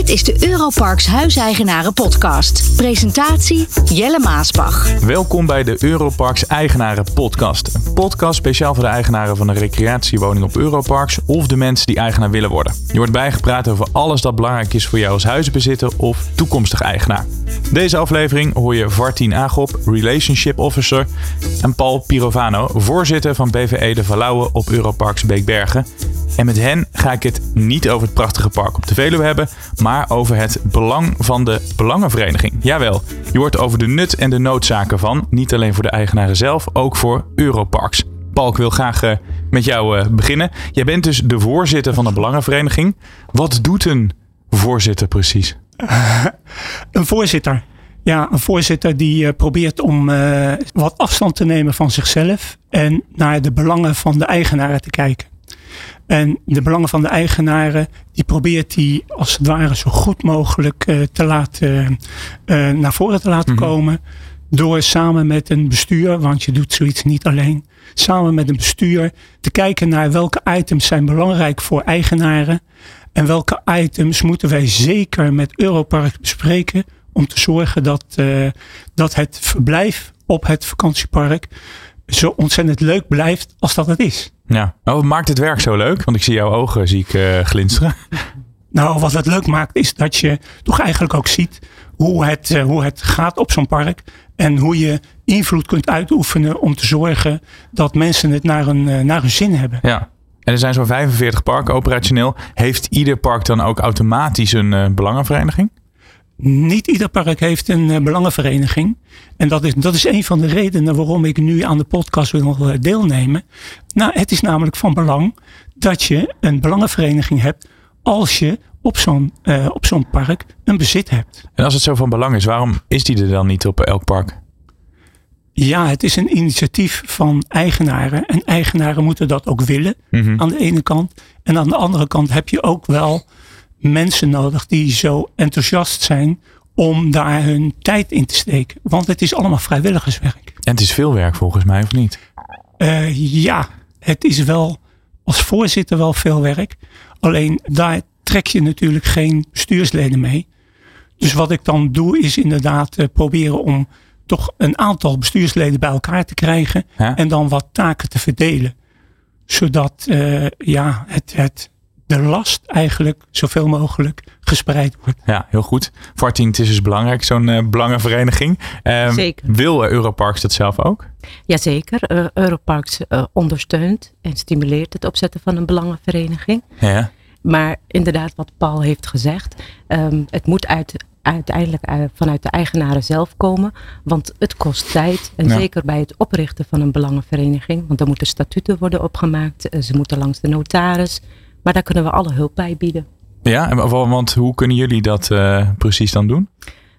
[0.00, 2.76] Dit is de Europarks Huiseigenaren Podcast.
[2.76, 5.00] Presentatie Jelle Maasbach.
[5.00, 7.74] Welkom bij de Europarks Eigenaren Podcast.
[7.74, 11.96] Een podcast speciaal voor de eigenaren van een recreatiewoning op Europarks of de mensen die
[11.96, 12.74] eigenaar willen worden.
[12.86, 17.26] Je wordt bijgepraat over alles dat belangrijk is voor jou als huizenbezitter of toekomstig eigenaar.
[17.72, 21.06] Deze aflevering hoor je Vartien Agop, Relationship Officer,
[21.62, 25.86] en Paul Pirovano, voorzitter van BVE de Verlauwen op Europarks Beekbergen.
[26.36, 29.48] En met hen ga ik het niet over het prachtige park op de Veluwe hebben,
[29.82, 32.52] maar over het belang van de belangenvereniging.
[32.60, 33.02] Jawel,
[33.32, 36.66] je hoort over de nut en de noodzaken van, niet alleen voor de eigenaren zelf,
[36.72, 38.04] ook voor Europarks.
[38.32, 39.12] Paul, ik wil graag uh,
[39.50, 40.50] met jou uh, beginnen.
[40.72, 42.96] Jij bent dus de voorzitter van de belangenvereniging.
[43.30, 44.10] Wat doet een
[44.50, 45.56] voorzitter precies?
[46.92, 47.62] een voorzitter.
[48.02, 50.06] Ja, een voorzitter die uh, probeert om
[50.72, 55.29] wat afstand te nemen van zichzelf en naar de belangen van de eigenaren te kijken.
[56.06, 60.84] En de belangen van de eigenaren, die probeert hij als het ware zo goed mogelijk
[60.86, 61.98] uh, te laten,
[62.46, 63.68] uh, naar voren te laten mm -hmm.
[63.68, 64.00] komen.
[64.50, 67.64] Door samen met een bestuur, want je doet zoiets niet alleen.
[67.94, 72.60] Samen met een bestuur te kijken naar welke items zijn belangrijk voor eigenaren.
[73.12, 76.84] En welke items moeten wij zeker met Europark bespreken.
[77.12, 78.48] Om te zorgen dat, uh,
[78.94, 81.48] dat het verblijf op het vakantiepark
[82.10, 84.32] zo ontzettend leuk blijft als dat het is.
[84.46, 86.04] Ja, oh, wat maakt het werk zo leuk?
[86.04, 87.94] Want ik zie jouw ogen zie ik, uh, glinsteren.
[88.72, 91.58] Nou, wat het leuk maakt is dat je toch eigenlijk ook ziet
[91.96, 94.02] hoe het, uh, hoe het gaat op zo'n park.
[94.36, 99.00] En hoe je invloed kunt uitoefenen om te zorgen dat mensen het naar hun, uh,
[99.00, 99.78] naar hun zin hebben.
[99.82, 100.08] Ja.
[100.40, 102.34] En er zijn zo'n 45 parken operationeel.
[102.54, 105.70] Heeft ieder park dan ook automatisch een belangenvereniging?
[106.42, 108.96] Niet ieder park heeft een uh, belangenvereniging.
[109.36, 112.32] En dat is, dat is een van de redenen waarom ik nu aan de podcast
[112.32, 113.42] wil deelnemen.
[113.94, 115.38] Nou, het is namelijk van belang
[115.74, 117.68] dat je een belangenvereniging hebt
[118.02, 121.44] als je op zo'n uh, op zo'n park een bezit hebt.
[121.54, 124.04] En als het zo van belang is, waarom is die er dan niet op elk
[124.04, 124.38] park?
[125.52, 128.26] Ja, het is een initiatief van eigenaren.
[128.26, 130.40] En eigenaren moeten dat ook willen mm -hmm.
[130.40, 131.12] aan de ene kant.
[131.42, 133.26] En aan de andere kant heb je ook wel
[133.80, 136.40] mensen nodig die zo enthousiast zijn
[136.74, 138.80] om daar hun tijd in te steken.
[138.82, 140.52] Want het is allemaal vrijwilligerswerk.
[140.60, 142.18] En het is veel werk volgens mij, of niet?
[142.78, 144.78] Uh, ja, het is wel
[145.24, 146.76] als voorzitter wel veel werk.
[147.20, 150.46] Alleen daar trek je natuurlijk geen bestuursleden mee.
[151.18, 153.88] Dus wat ik dan doe is inderdaad uh, proberen om
[154.26, 156.84] toch een aantal bestuursleden bij elkaar te krijgen.
[156.96, 158.74] En dan wat taken te verdelen.
[159.46, 161.70] Zodat uh, ja, het, het
[162.16, 165.18] de last eigenlijk zoveel mogelijk gespreid wordt.
[165.24, 165.90] Ja, heel goed.
[166.14, 168.58] Vartien, het is dus belangrijk, zo'n uh, belangenvereniging.
[168.82, 169.52] Um, Zeker.
[169.52, 171.06] Wil Europarks dat zelf ook?
[171.46, 172.12] Jazeker.
[172.12, 176.62] Uh, Europarks uh, ondersteunt en stimuleert het opzetten van een belangenvereniging.
[176.80, 177.10] Ja.
[177.40, 183.02] Maar inderdaad, wat Paul heeft gezegd, um, het moet uit, uiteindelijk uh, vanuit de eigenaren
[183.02, 183.72] zelf komen.
[184.04, 185.32] Want het kost tijd.
[185.36, 185.58] En ja.
[185.58, 187.84] zeker bij het oprichten van een belangenvereniging.
[187.88, 189.68] Want er moeten statuten worden opgemaakt.
[189.80, 191.20] ze moeten langs de notaris.
[191.62, 193.06] Maar daar kunnen we alle hulp bij bieden.
[193.42, 196.48] Ja, want hoe kunnen jullie dat uh, precies dan doen?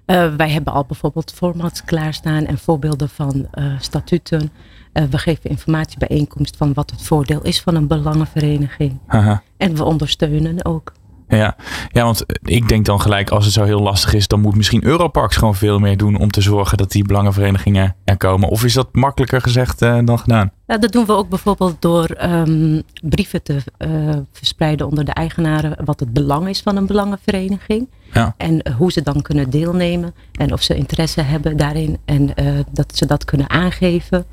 [0.06, 4.52] Uh, wij hebben al bijvoorbeeld formats klaarstaan en voorbeelden van uh, statuten.
[4.94, 9.00] we geven informatiebijeenkomst van wat het voordeel is van een belangenvereniging.
[9.08, 9.44] Aha.
[9.58, 10.94] En we ondersteunen ook.
[11.38, 11.56] Ja.
[11.92, 14.86] ja, want ik denk dan gelijk als het zo heel lastig is, dan moet misschien
[14.86, 18.50] Europarks gewoon veel meer doen om te zorgen dat die belangenverenigingen er komen.
[18.50, 20.52] Of is dat makkelijker gezegd uh, dan gedaan?
[20.68, 23.90] Ja, dat doen we ook bijvoorbeeld door um, brieven te uh,
[24.31, 27.90] verspreiden onder de eigenaren wat het belang is van een belangenvereniging.
[28.14, 28.34] Ja.
[28.38, 32.97] En hoe ze dan kunnen deelnemen en of ze interesse hebben daarin en uh, dat
[32.97, 34.25] ze dat kunnen aangeven.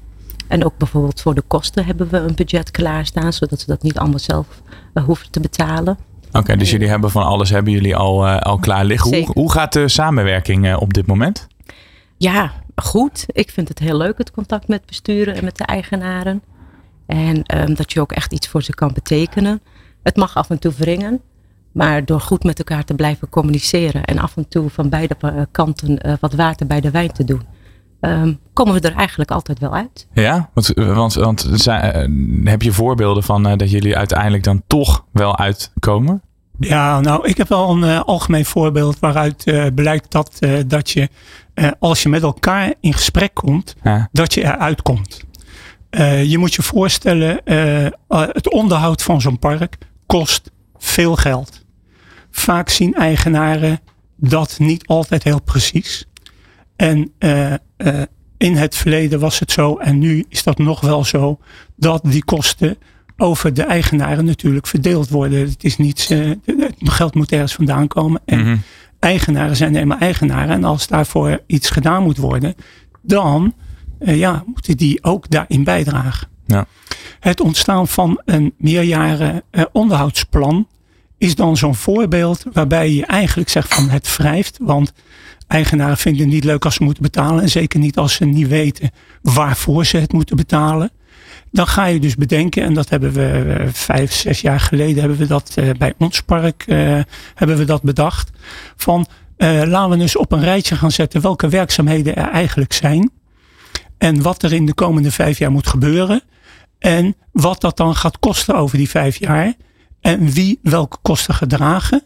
[0.49, 3.99] En ook bijvoorbeeld voor de kosten hebben we een budget klaarstaan, zodat ze dat niet
[3.99, 4.47] allemaal zelf
[5.05, 5.99] hoeven te betalen.
[6.29, 9.17] Oké, okay, dus jullie hebben van alles hebben jullie al, uh, al klaar liggen.
[9.17, 11.47] Hoe, hoe, gaat de samenwerking uh, op dit moment?
[12.17, 13.25] Ja, goed.
[13.27, 16.43] Ik vind het heel leuk, het contact met besturen en met de eigenaren.
[17.07, 19.61] En um, dat je ook echt iets voor ze kan betekenen.
[20.03, 21.21] Het mag af en toe wringen.
[21.73, 25.17] Maar door goed met elkaar te blijven communiceren en af en toe van beide
[25.51, 27.43] kanten uh, wat water bij de wijn te doen,
[28.01, 30.07] um, komen we er eigenlijk altijd wel uit.
[30.13, 35.05] Ja, want, want, want zijn, heb je voorbeelden van uh, dat jullie uiteindelijk dan toch
[35.13, 36.23] wel uitkomen?
[36.61, 40.91] Ja, nou, ik heb wel een uh, algemeen voorbeeld waaruit uh, blijkt dat, uh, dat
[40.91, 41.09] je,
[41.79, 44.09] als je met elkaar in gesprek komt, ja.
[44.13, 45.25] dat je eruit komt.
[46.25, 47.41] je moet je voorstellen,
[48.09, 51.65] het onderhoud van zo'n park kost veel geld.
[52.31, 53.81] Vaak zien eigenaren
[54.17, 56.07] dat niet altijd heel precies.
[56.77, 57.13] En
[58.37, 61.39] in het verleden was het zo, en nu is dat nog wel zo,
[61.77, 62.79] dat die kosten
[63.21, 65.39] over de eigenaren natuurlijk verdeeld worden.
[65.41, 68.21] Het is niet, uh, het geld moet ergens vandaan komen.
[68.25, 68.57] En Mhm.
[68.99, 70.51] eigenaren zijn eenmaal eigenaren.
[70.51, 72.55] En als daarvoor iets gedaan moet worden,
[73.03, 73.55] dan
[73.99, 76.29] eh, ja, moeten die ook daarin bijdragen.
[76.47, 76.67] Ja.
[77.21, 80.67] Het ontstaan van een meerjaren eh, onderhoudsplan
[81.19, 84.59] is dan zo'n voorbeeld waarbij je eigenlijk zegt van het wrijft.
[84.63, 84.93] Want
[85.47, 87.43] eigenaren vinden het niet leuk als ze moeten betalen.
[87.43, 88.91] En zeker niet als ze niet weten
[89.23, 90.91] waarvoor ze het moeten betalen.
[91.51, 95.27] Dan ga je dus bedenken, en dat hebben we vijf, zes jaar geleden hebben we
[95.27, 97.01] dat eh, bij ons park eh,
[97.35, 98.31] hebben we dat bedacht.
[98.77, 99.07] Van
[99.37, 103.11] eh, laten we dus op een rijtje gaan zetten welke werkzaamheden er eigenlijk zijn.
[103.99, 106.23] En wat er in de komende vijf jaar moet gebeuren.
[106.79, 109.55] En wat dat dan gaat kosten over die vijf jaar.
[110.01, 112.03] En wie welke kosten gaat dragen.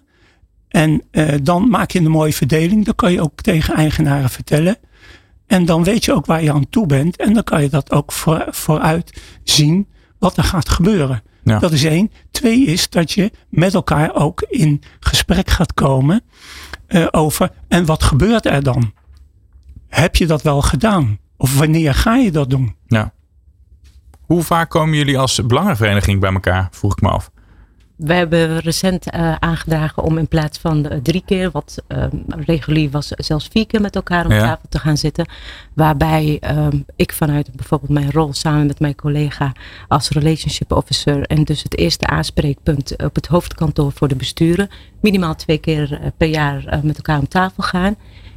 [0.68, 1.02] En
[1.42, 2.84] dan maak je een mooie verdeling.
[2.84, 4.76] Dan kan je ook tegen eigenaren vertellen.
[5.52, 7.16] En dan weet je ook waar je aan toe bent.
[7.16, 9.88] En dan kan je dat ook voor, vooruit zien
[10.18, 11.22] wat er gaat gebeuren.
[11.44, 11.58] Ja.
[11.58, 12.10] Dat is één.
[12.30, 16.22] Twee is dat je met elkaar ook in gesprek gaat komen
[16.86, 18.92] eh, over en wat gebeurt er dan?
[19.88, 21.18] Heb je dat wel gedaan?
[21.36, 22.76] Of wanneer ga je dat doen?
[22.86, 23.12] Ja.
[24.20, 26.68] Hoe vaak komen jullie als belangenvereniging bij elkaar?
[26.70, 27.30] Vroeg ik me af.
[28.04, 32.90] We hebben recent eh, aangedragen om in plaats van eh, drie keer, wat eh, regulier
[32.90, 34.40] was, zelfs vier keer met elkaar om Ja.
[34.40, 35.26] tafel te gaan zitten.
[35.74, 39.52] Waarbij ehm, ik vanuit bijvoorbeeld mijn rol samen met mijn collega
[39.88, 44.68] als relationship officer en dus het eerste aanspreekpunt op het hoofdkantoor voor de besturen
[45.00, 47.96] minimaal twee keer per jaar met elkaar om tafel gaan.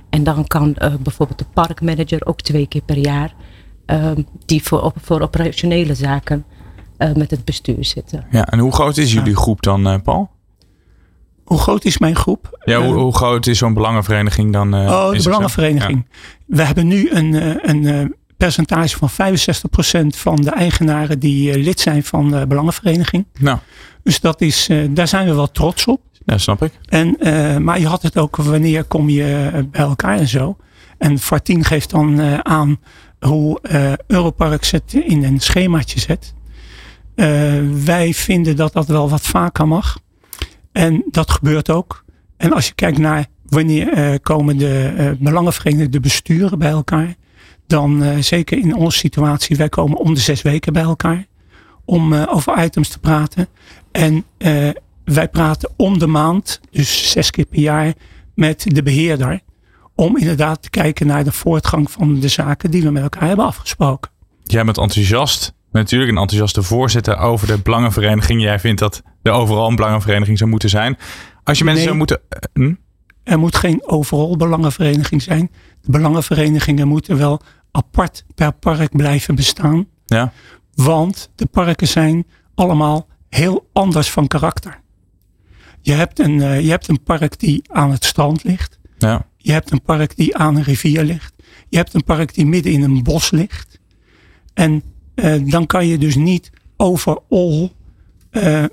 [0.10, 3.34] En dan kan bijvoorbeeld de parkmanager ook twee keer per jaar
[3.86, 6.46] ehm, die voor, op, voor operationele zaken
[6.98, 8.26] eh, met het bestuur zitten.
[8.32, 10.30] Ja, en hoe groot is jullie groep dan, eh, Paul?
[11.44, 12.58] Hoe groot is mijn groep?
[12.66, 14.74] Ja, hoe, Eh, hoe groot is zo'n belangenvereniging dan?
[14.76, 16.06] eh, Oh, de belangenvereniging.
[16.46, 18.06] We hebben nu een, eh, een eh,
[18.38, 23.26] percentage van 65% van de eigenaren die lid zijn van de belangenvereniging.
[23.40, 23.58] Nou,
[24.04, 26.02] Dus dat is, eh, daar zijn we wel trots op.
[26.26, 26.72] ja, snap ik.
[26.86, 30.58] En, eh, maar je had het ook wanneer kom je bij elkaar en zo.
[30.98, 32.78] En Fartien geeft dan eh, aan
[33.20, 36.34] hoe eh Europark het in een schemaatje zet.
[37.16, 40.00] Eh, wij vinden dat dat wel wat vaker mag.
[40.72, 42.04] En dat gebeurt ook.
[42.38, 47.16] En als je kijkt naar wanneer eh, komen de eh, belangenverenigingen, de besturen bij elkaar.
[47.68, 51.26] Dan zeker in onze situatie, wij komen om de zes weken bij elkaar.
[51.86, 53.48] Om over items te praten.
[53.92, 54.26] En
[55.04, 57.94] wij praten om de maand, dus zes keer per jaar,
[58.36, 59.40] met de beheerder.
[59.96, 63.46] Om inderdaad te kijken naar de voortgang van de zaken die we met elkaar hebben
[63.46, 64.12] afgesproken.
[64.44, 65.54] Jij bent enthousiast.
[65.82, 68.42] Natuurlijk een enthousiaste voorzitter over de belangenvereniging.
[68.42, 70.98] Jij vindt dat er overal een belangenvereniging zou moeten zijn.
[71.44, 72.22] Als je mensen zou moeten...
[72.30, 72.74] eh, hm?
[73.24, 75.52] Er moet geen overal belangenvereniging zijn.
[75.82, 77.42] De belangenverenigingen moeten wel
[77.72, 79.88] apart per park blijven bestaan.
[80.06, 80.34] Ja,
[80.74, 84.80] Want de parken zijn allemaal heel anders van karakter.
[85.82, 88.80] Je hebt een, eh, je hebt een park die aan het strand ligt.
[88.98, 91.34] ja, Je hebt een park die aan een rivier ligt.
[91.70, 93.80] Je hebt een park die midden in een bos ligt.
[94.54, 94.84] En
[95.44, 97.72] dan kan je dus niet overal,
[98.30, 98.70] eh, eh,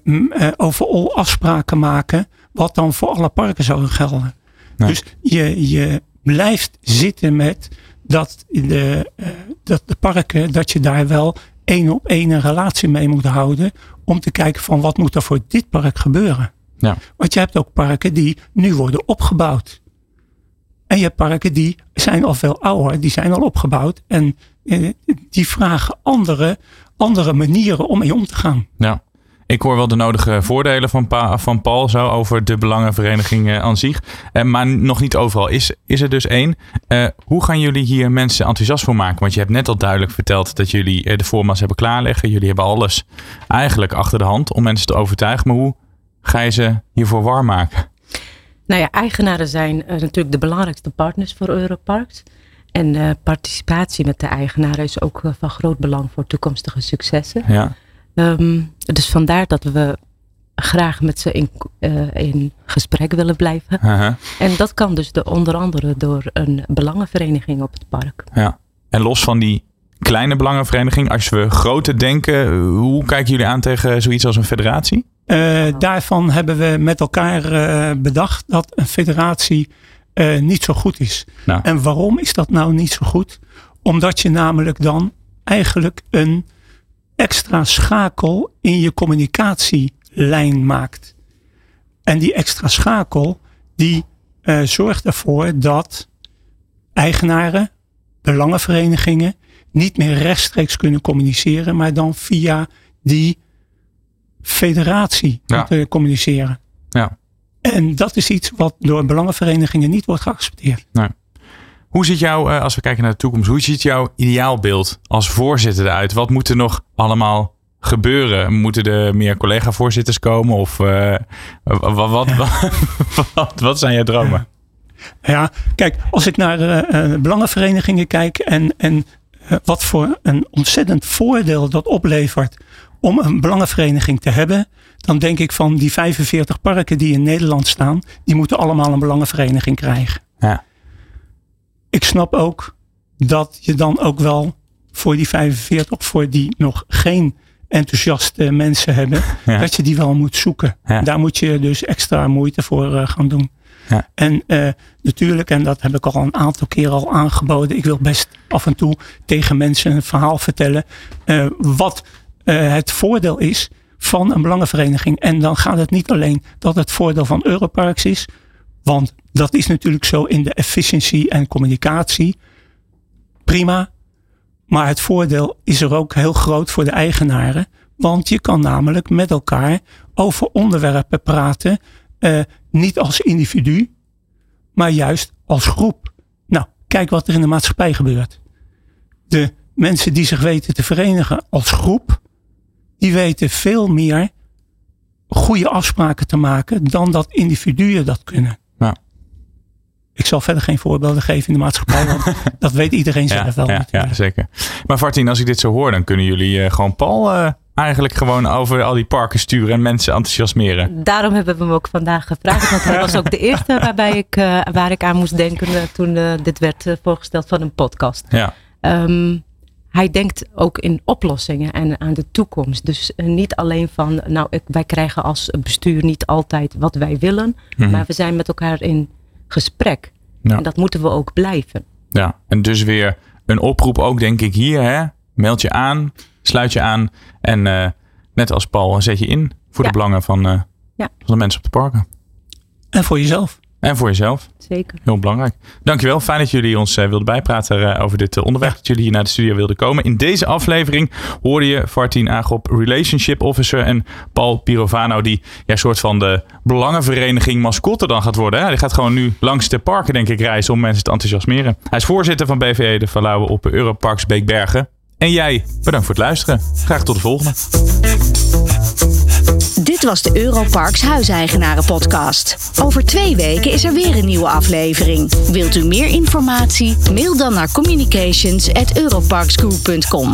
[0.56, 2.28] overal afspraken maken.
[2.52, 4.34] Wat dan voor alle parken zou gelden.
[4.76, 4.88] Nee.
[4.88, 7.68] Dus je, je blijft zitten met
[8.02, 9.28] dat de, eh,
[9.64, 13.70] dat de parken, dat je daar wel één op één een relatie mee moet houden.
[14.04, 16.52] Om te kijken van wat moet er voor dit park gebeuren.
[16.78, 16.96] ja.
[17.16, 19.80] Want je hebt ook parken die nu worden opgebouwd.
[20.86, 24.02] En je hebt parken die zijn al veel ouder, die zijn al opgebouwd.
[24.06, 24.32] En eh,
[25.30, 26.58] die vragen andere,
[26.96, 28.66] andere manieren om mee om te gaan.
[28.78, 29.02] ja.
[29.46, 33.58] Ik hoor wel de nodige voordelen van, pa, van Paul zo over de belangenvereniging eh,
[33.58, 34.02] aan zich.
[34.32, 36.54] Eh, maar nog niet overal is, is er dus één.
[36.88, 39.20] Eh, hoe gaan jullie hier mensen enthousiast voor maken?
[39.20, 42.30] Want je hebt net al duidelijk verteld dat jullie eh, de forma's hebben klaarleggen.
[42.30, 43.04] Jullie hebben alles
[43.48, 45.48] eigenlijk achter de hand om mensen te overtuigen.
[45.48, 45.74] Maar hoe
[46.22, 47.90] ga je ze hiervoor warm maken?
[48.66, 52.22] Nou ja, eigenaren zijn eh, natuurlijk de belangrijkste partners voor Europarks.
[52.72, 57.42] En eh, participatie met de eigenaren is ook eh, van groot belang voor toekomstige successen.
[57.48, 57.76] Ja,
[58.14, 59.98] Ehm, dus vandaar dat we
[60.54, 63.80] graag met ze in, eh, in gesprek willen blijven.
[64.38, 68.24] En dat kan dus de, onder andere door een belangenvereniging op het park.
[68.34, 68.60] ja.
[68.90, 69.64] En los van die
[69.98, 75.06] kleine belangenvereniging, als we groter denken, hoe kijken jullie aan tegen zoiets als een federatie?
[75.26, 79.68] Eh, daarvan hebben we met elkaar bedacht dat een federatie
[80.12, 81.24] eh, niet zo goed is.
[81.46, 81.60] Nou.
[81.62, 83.40] En waarom is dat nou niet zo goed?
[83.82, 85.12] Omdat je namelijk dan
[85.44, 86.46] eigenlijk een
[87.16, 91.14] extra schakel in je communicatielijn maakt.
[92.02, 93.40] En die extra schakel
[93.76, 94.04] die
[94.42, 96.08] eh, zorgt ervoor dat
[96.92, 97.70] eigenaren,
[98.22, 99.34] belangenverenigingen
[99.70, 102.66] niet meer rechtstreeks kunnen communiceren, maar dan via
[103.02, 103.38] die
[104.42, 105.56] federatie Ja.
[105.58, 106.60] moeten communiceren.
[106.88, 107.18] Ja.
[107.62, 110.86] En dat is iets wat door belangenverenigingen niet wordt geaccepteerd.
[111.88, 115.30] Hoe ziet jouw, eh, als we kijken naar de toekomst, hoe ziet jouw ideaalbeeld als
[115.30, 116.12] voorzitter eruit?
[116.12, 118.52] Wat moet er nog allemaal gebeuren?
[118.52, 120.56] Moeten er meer collega-voorzitters komen?
[120.56, 121.14] Of eh,
[121.62, 122.70] wat, wat, wat,
[123.34, 124.46] wat, wat zijn jouw dromen?
[125.22, 129.06] Ja, kijk, als ik naar eh, belangenverenigingen kijk en, en
[129.64, 132.56] wat voor een ontzettend voordeel dat oplevert
[133.00, 134.66] om een belangenvereniging te hebben,
[135.02, 138.98] dan denk ik van die 45 parken die in Nederland staan, die moeten allemaal een
[138.98, 140.20] belangenvereniging krijgen.
[140.38, 140.64] Ja.
[141.90, 142.76] Ik snap ook
[143.16, 144.56] dat je dan ook wel
[144.92, 147.36] voor die 45, voor die nog geen
[147.68, 149.58] enthousiaste mensen hebben, Ja.
[149.58, 150.76] dat je die wel moet zoeken.
[150.84, 151.02] Ja.
[151.02, 153.50] Daar moet je dus extra moeite voor eh, gaan doen.
[153.88, 154.08] Ja.
[154.14, 154.68] En eh,
[155.02, 158.66] natuurlijk, en dat heb ik al een aantal keren al aangeboden, ik wil best af
[158.66, 160.84] en toe tegen mensen een verhaal vertellen
[161.24, 162.04] eh, wat
[162.44, 163.70] het voordeel is
[164.04, 165.20] van een belangenvereniging.
[165.20, 168.28] En dan gaat het niet alleen dat het voordeel van Europarks is,
[168.82, 172.36] want dat is natuurlijk zo in de efficiëntie en communicatie.
[173.44, 173.90] Prima.
[174.66, 177.66] Maar het voordeel is er ook heel groot voor de eigenaren.
[177.96, 179.80] Want je kan namelijk met elkaar
[180.14, 181.78] over onderwerpen praten.
[182.18, 182.40] eh,
[182.70, 183.94] niet als individu,
[184.74, 186.12] maar juist als groep.
[186.46, 188.40] Nou, kijk wat er in de maatschappij gebeurt.
[189.28, 192.20] De mensen die zich weten te verenigen als groep,
[193.02, 194.28] die weten veel meer
[195.28, 198.58] goede afspraken te maken dan dat individuen dat kunnen.
[198.78, 198.94] Ja.
[200.14, 202.22] Ik zal verder geen voorbeelden geven in de maatschappij, want
[202.58, 203.80] dat weet iedereen zelf Ja, wel.
[203.90, 204.46] ja, zeker.
[204.86, 208.14] Maar Martin, als ik dit zo hoor, dan kunnen jullie eh, gewoon Paul eh, eigenlijk
[208.14, 211.04] gewoon over al die parken sturen en mensen enthousiasmeren.
[211.04, 212.70] Daarom hebben we hem ook vandaag gevraagd.
[212.70, 216.18] Want hij was ook de eerste waarbij ik, eh, waar ik aan moest denken toen
[216.42, 218.24] dit werd voorgesteld van een podcast.
[218.28, 219.36] Ja, Ehm,
[219.92, 222.86] hij denkt ook in oplossingen en aan de toekomst.
[222.86, 227.18] Dus eh, niet alleen van, nou, ik, wij krijgen als bestuur niet altijd wat wij
[227.18, 227.56] willen.
[227.76, 227.90] Mhm.
[227.90, 229.08] Maar we zijn met elkaar in
[229.48, 230.12] gesprek.
[230.42, 230.56] Ja.
[230.56, 231.84] En dat moeten we ook blijven.
[232.10, 232.38] ja.
[232.48, 234.82] En dus weer een oproep ook, denk ik, hier.
[234.82, 235.04] Hè?
[235.34, 237.08] Meld je aan, sluit je aan.
[237.40, 237.90] En eh,
[238.34, 239.90] net als Paul, zet je in voor Ja.
[239.90, 240.60] de belangen van, eh,
[240.96, 241.08] Ja.
[241.18, 242.06] van de mensen op de parken.
[242.90, 243.60] En voor jezelf.
[243.82, 244.48] En voor jezelf.
[244.58, 244.98] Zeker.
[245.04, 245.54] Heel belangrijk.
[245.82, 246.20] Dankjewel.
[246.20, 248.74] Fijn dat jullie ons eh, wilden bijpraten eh, over dit eh, onderwerp.
[248.74, 250.04] Dat jullie hier naar de studio wilden komen.
[250.04, 251.10] In deze aflevering
[251.42, 253.80] hoorde je Fartien Agop, Relationship Officer.
[253.80, 258.60] En Paul Pirovano, die ja, soort van de belangenvereniging mascotte dan gaat worden.
[258.60, 258.68] Hè?
[258.68, 261.76] Die gaat gewoon nu langs de parken, denk ik, reizen om mensen te enthousiasmeren.
[261.88, 264.88] Hij is voorzitter van BVE de Verlauwen op Europarks Beekbergen.
[265.18, 266.60] En jij, bedankt voor het luisteren.
[266.84, 267.52] Graag tot de volgende.
[269.80, 272.56] Dit was de Europarks Huiseigenaren podcast.
[272.82, 275.32] Over twee weken is er weer een nieuwe aflevering.
[275.50, 276.96] Wilt u meer informatie?
[277.12, 280.32] Mail dan naar communications@europarksgroup.com.